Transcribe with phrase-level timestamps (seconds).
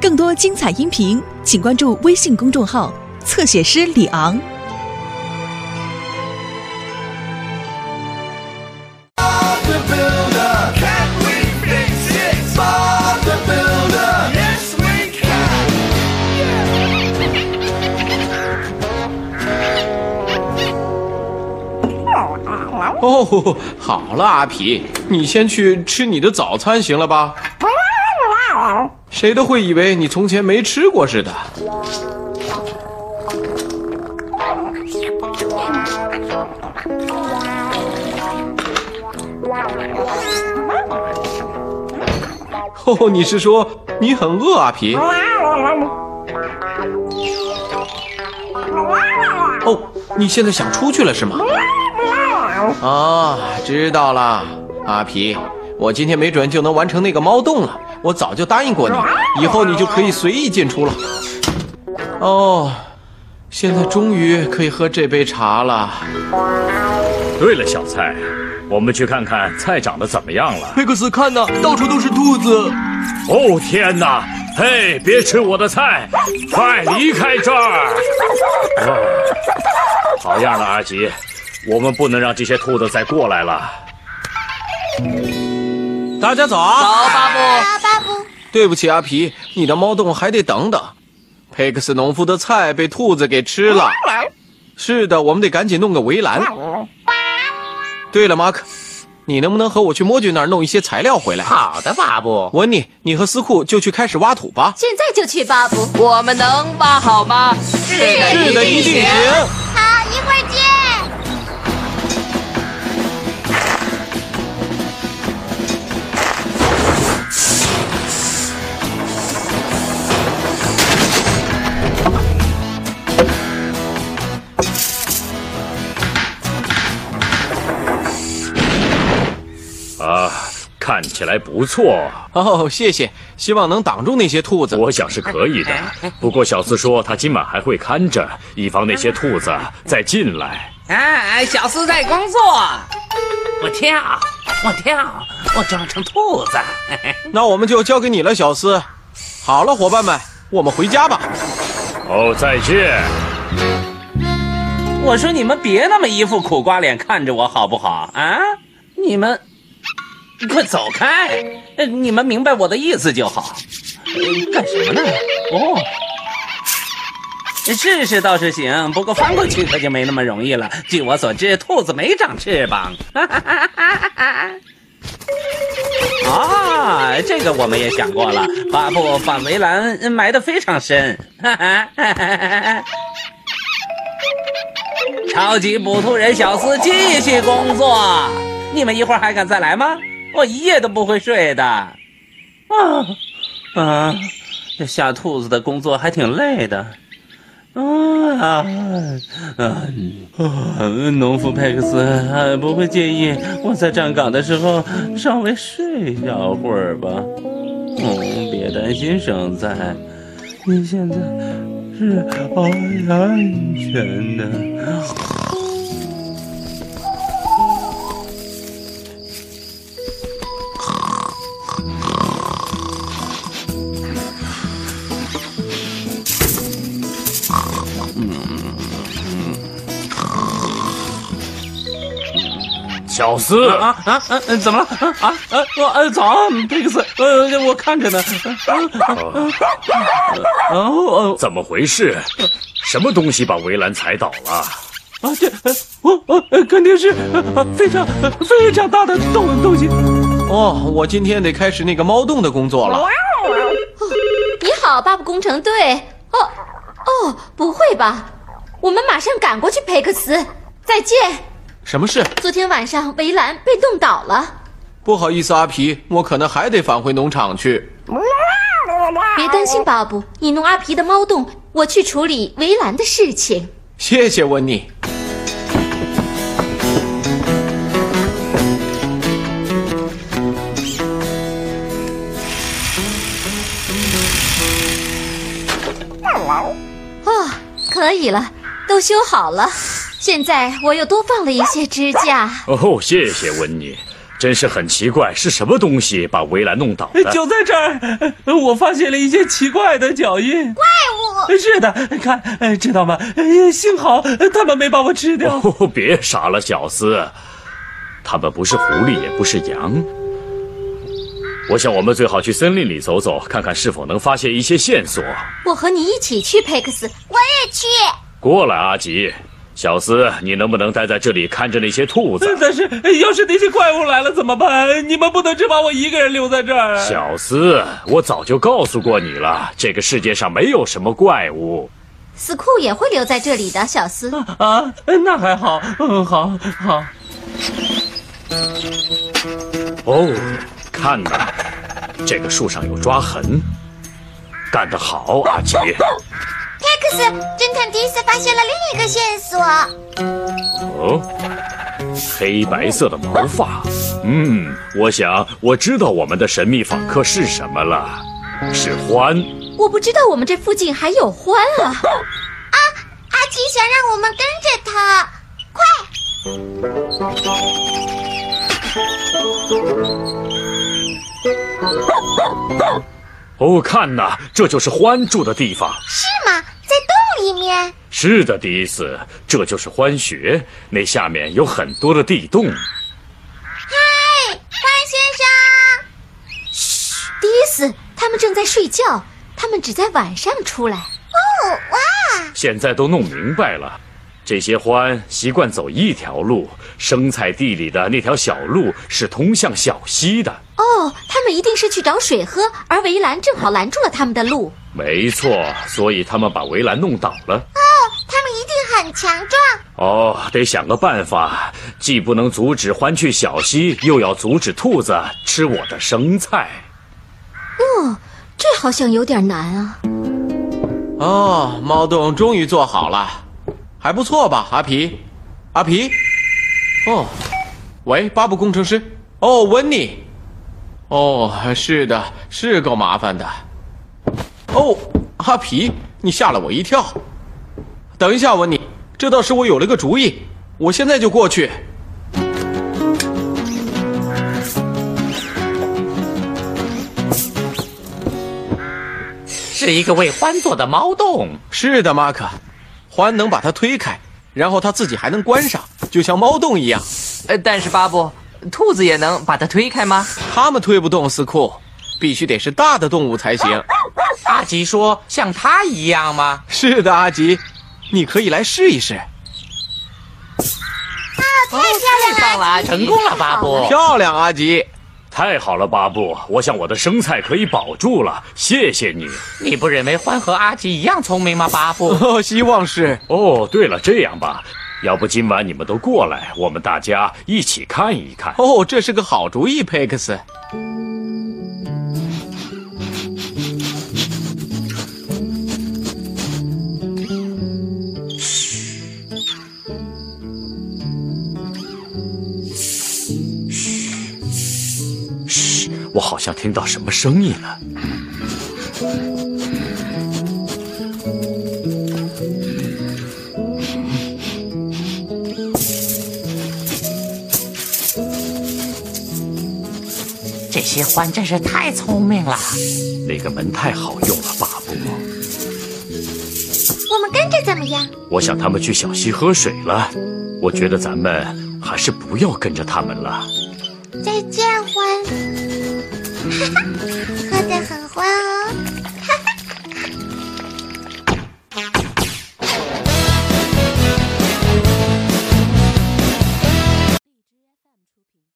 [0.00, 2.92] 更多精彩音频请关注微信公众号，
[3.24, 4.38] 侧写师李昂。
[23.06, 27.34] 哦，好了，阿皮，你先去吃你的早餐，行了吧？
[29.14, 31.32] 谁都会以为你从前没吃过似的。
[42.84, 43.64] 哦，你是说
[44.00, 44.96] 你很饿，阿皮？
[49.64, 49.78] 哦，
[50.16, 51.38] 你现在想出去了是吗？
[52.82, 54.44] 啊，知道了，
[54.84, 55.36] 阿皮，
[55.78, 57.78] 我今天没准就能完成那个猫洞了。
[58.04, 58.94] 我早就答应过你，
[59.42, 60.92] 以后你就可以随意进出了。
[62.20, 62.70] 哦，
[63.48, 65.90] 现在终于可以喝这杯茶了。
[67.40, 68.14] 对了，小蔡，
[68.68, 70.74] 我们去看看菜长得怎么样了。
[70.76, 72.70] 佩克斯，看呐，到处都是兔子。
[73.30, 74.22] 哦天哪！
[74.54, 76.06] 嘿，别吃我的菜，
[76.52, 77.88] 快离开这儿！
[78.86, 78.96] 哦，
[80.20, 81.10] 好样的，阿吉，
[81.66, 83.62] 我们不能让这些兔子再过来了。
[86.20, 86.70] 大家早啊！
[86.70, 87.38] 好，巴布。
[88.54, 90.80] 对不起，阿皮，你的猫洞还得等等。
[91.50, 93.90] 佩克斯农夫的菜被兔子给吃了。
[94.76, 96.40] 是的，我们得赶紧弄个围栏。
[98.12, 98.62] 对了，马克，
[99.24, 101.44] 你能不能和我去魔君那儿弄一些材料回来？
[101.44, 102.48] 好的，巴布。
[102.52, 104.72] 文尼，你和斯库就去开始挖土吧。
[104.76, 105.88] 现在就去巴布。
[105.98, 107.56] 我们能挖好吗？
[107.60, 109.63] 是的是的，一定行。
[130.94, 134.76] 看起来不错，哦，谢谢，希望能挡住那些兔子。
[134.76, 135.72] 我想是可以的。
[136.20, 139.52] 不过小四说他今晚还会看着，以防那些兔子
[139.84, 140.70] 再进来。
[140.86, 142.40] 哎，小斯在工作。
[143.60, 144.00] 我跳，
[144.64, 146.58] 我跳，我装成兔子。
[147.34, 148.80] 那我们就交给你了，小斯。
[149.44, 150.16] 好了，伙伴们，
[150.48, 151.20] 我们回家吧。
[152.08, 153.02] 哦，再见。
[155.02, 158.38] 我说你们别那么一副苦瓜脸看着我好不好啊？
[159.04, 159.40] 你们
[160.48, 161.42] 快走开！
[161.86, 163.56] 你们明白我的意思就好。
[164.52, 165.02] 干什么呢？
[165.52, 165.80] 哦。
[167.66, 170.70] 试试倒是行，不过翻过去可就没那么容易了。
[170.86, 172.94] 据我所知，兔子没长翅膀。
[176.28, 178.46] 啊，这个我们也想过了。
[178.70, 181.18] 巴布把围栏埋得非常深。
[185.32, 188.28] 超级捕兔人小斯继续工作。
[188.74, 189.96] 你们一会儿还敢再来吗？
[190.34, 191.64] 我一夜都不会睡的。
[191.64, 191.96] 啊
[193.74, 194.14] 啊，
[194.78, 196.86] 这下兔子的工作还挺累的。
[197.74, 197.82] 啊
[198.40, 198.66] 啊
[199.56, 199.82] 啊！
[201.18, 203.34] 农夫佩克斯不会介意
[203.64, 204.84] 我在站岗的时候
[205.16, 207.08] 稍微睡一小会儿吧？
[207.98, 209.94] 嗯，别担心，生菜，
[210.66, 211.16] 你现在
[211.98, 212.24] 是
[212.54, 212.70] 安
[213.10, 215.33] 安全的。
[233.14, 234.42] 小斯，啊啊啊！
[234.48, 234.86] 呃怎么了？
[234.90, 235.64] 啊啊啊！
[235.94, 236.34] 呃，早，
[236.68, 238.20] 佩克斯，呃，我看着呢。
[240.72, 242.18] 哦哦怎么回事？
[242.84, 244.50] 什么东西把围栏踩倒了？
[244.50, 244.66] 啊，
[245.38, 247.14] 这呃我我呃肯定是
[247.54, 249.86] 呃非常呃非常大的动东西。
[250.50, 252.98] 哦，我今天得开始那个猫洞的工作了。
[254.60, 255.72] 你好，巴布工程队。
[256.32, 256.38] 哦
[257.28, 258.24] 哦，不会吧？
[258.80, 260.44] 我们马上赶过去，佩克斯。
[260.84, 261.16] 再见。
[261.84, 262.24] 什么事？
[262.40, 264.62] 昨天晚上围栏被冻倒了，
[265.04, 267.92] 不好意思，阿皮，我可能还得返回农场去。
[269.36, 273.68] 别担心，巴布，你弄阿皮的猫洞，我去处理围栏的事情。
[273.98, 274.90] 谢谢温妮。
[287.26, 287.50] 哦，
[287.90, 288.50] 可以了，
[288.88, 289.68] 都修好了。
[290.24, 292.50] 现在我又多放了一些支架。
[292.66, 293.94] 哦，谢谢温妮。
[294.38, 297.30] 真是很奇怪，是什么东西把围栏弄倒的？
[297.30, 300.72] 就在这儿，我发现了一些奇怪的脚印。
[300.72, 300.82] 怪
[301.46, 301.58] 物！
[301.58, 301.92] 是的，
[302.22, 303.18] 看，呃知道吗？
[303.36, 305.60] 呃幸好呃他们没把我吃掉。
[305.62, 307.22] 哦，别傻了，小斯，
[308.24, 310.02] 他们不是狐狸，也不是羊。
[311.68, 315.22] 我想我们最好去森林里走走，看看是否能发现一些线索。
[315.66, 317.10] 我和你一起去，佩克斯。
[317.28, 317.86] 我也去。
[318.40, 319.30] 过来，阿吉，
[319.74, 322.56] 小斯，你能不能待在这里看着那些兔子？
[322.60, 325.08] 但是呃要是那些怪物来了怎么办？
[325.08, 326.96] 你们不能只把我一个人留在这儿。
[326.98, 331.90] 小斯，我早就告诉过你了，这个世界上没有什么怪物。
[332.36, 334.30] 死库也会留在这里的，小斯。
[334.58, 334.92] 啊，
[335.24, 337.04] 那还好，嗯，好好。
[340.04, 340.28] 哦，
[340.92, 341.48] 看呐，
[342.24, 343.60] 这个树上有抓痕，
[344.70, 345.76] 干得好，阿吉。
[347.04, 347.22] 佩克斯，
[347.58, 349.60] 侦探迪斯发现了另一个线索。
[350.98, 351.20] 哦，
[352.38, 353.82] 黑白色的毛发。
[354.22, 358.08] 嗯，我想我知道我们的神秘访客是什么了，
[358.72, 359.44] 是獾。
[359.76, 361.52] 我不知道我们这附近还有獾
[361.82, 361.90] 啊！
[361.90, 362.78] 啊，
[363.30, 365.28] 阿奇想让我们跟着他，
[365.72, 365.84] 快！
[373.58, 375.92] 哦，看呐，这就是獾住的地方。
[377.42, 377.92] 里面。
[378.10, 382.64] 是的，迪斯，这就是欢穴，那下面有很多的地洞。
[382.64, 383.90] 嗨，
[384.50, 385.44] 欢先生。
[386.70, 389.24] 嘘迪斯，他们正在睡觉，
[389.56, 390.96] 他们只在晚上出来。
[390.96, 392.52] 哦，哇！
[392.54, 394.00] 现在都弄明白了，
[394.44, 396.68] 这些獾习惯走一条路，
[396.98, 400.52] 生菜地里的那条小路是通向小溪的。
[400.76, 404.72] 哦，他们一定是去找水喝，而围栏正好拦住了他们的路。
[404.92, 405.50] 没错，
[405.86, 407.56] 所以他们把围栏弄倒了。
[407.56, 407.80] 哦，
[408.28, 409.60] 他们一定很强壮。
[409.96, 416.68] 哦，得想个办法，既不能阻止獾去小溪，又要阻止兔子吃我的生菜。
[417.78, 418.16] 哦，
[418.58, 419.98] 这好像有点难啊。
[421.18, 423.43] 哦，猫洞终于做好了，
[424.04, 425.18] 还不错吧，阿皮？
[425.72, 426.10] 阿皮？
[427.06, 427.24] 哦，
[428.04, 429.00] 喂，巴布工程师？
[429.38, 430.22] 哦，温妮？
[431.08, 433.48] 哦，是的，是够麻烦的。
[434.74, 434.94] 哦，
[435.38, 435.90] 阿皮，
[436.20, 437.02] 你吓了我一跳。
[438.18, 438.78] 等一下，温妮，
[439.16, 440.42] 这倒是我有了个主意，
[440.76, 441.70] 我现在就过去。
[449.46, 451.56] 是一个为欢做的猫洞。
[451.70, 452.46] 是的，马克，
[453.14, 454.18] 獾能把它推开，
[454.52, 455.80] 然后它自己还能关上，
[456.10, 457.00] 就像猫洞一样。
[457.48, 458.30] 呃，但是巴布，
[458.72, 460.26] 兔子也能把它推开吗？
[460.54, 461.72] 它们推不动斯库，
[462.18, 463.82] 必须得是大的动物才行。
[464.44, 466.62] 阿吉说像它一样吗？
[466.68, 467.58] 是的，阿吉，
[468.12, 469.14] 你可以来试一试。
[469.14, 469.26] 啊
[471.70, 471.88] 太漂
[472.28, 473.86] 亮棒了，成功了，巴布。
[473.88, 474.84] 漂亮，阿吉。
[475.34, 479.26] 太好了，巴布，我想我的生菜可以保住了，谢谢你。
[479.60, 482.10] 你不认为欢和阿吉一样聪明吗，巴布？
[482.10, 483.18] 哦， 希望是。
[483.26, 484.62] 哦，对了，这样吧，
[485.02, 488.54] 要不今晚你们都过来，我们大家一起看一看。
[488.58, 490.38] 哦，这是个好主意，佩克斯。
[506.14, 507.78] 我好像听到什么声音了。
[520.70, 522.56] 这些獾真是太聪明了。
[523.26, 524.94] 那个门太好用了，巴布。
[527.10, 528.06] 我们跟着怎么样？
[528.30, 530.08] 我想他们去小溪喝水了。
[530.62, 531.44] 我觉得咱们
[531.82, 533.44] 还是不要跟着他们了。
[534.24, 535.43] 再见，獾。
[536.44, 536.82] 哈哈，
[537.50, 538.53] 喝得很欢哦。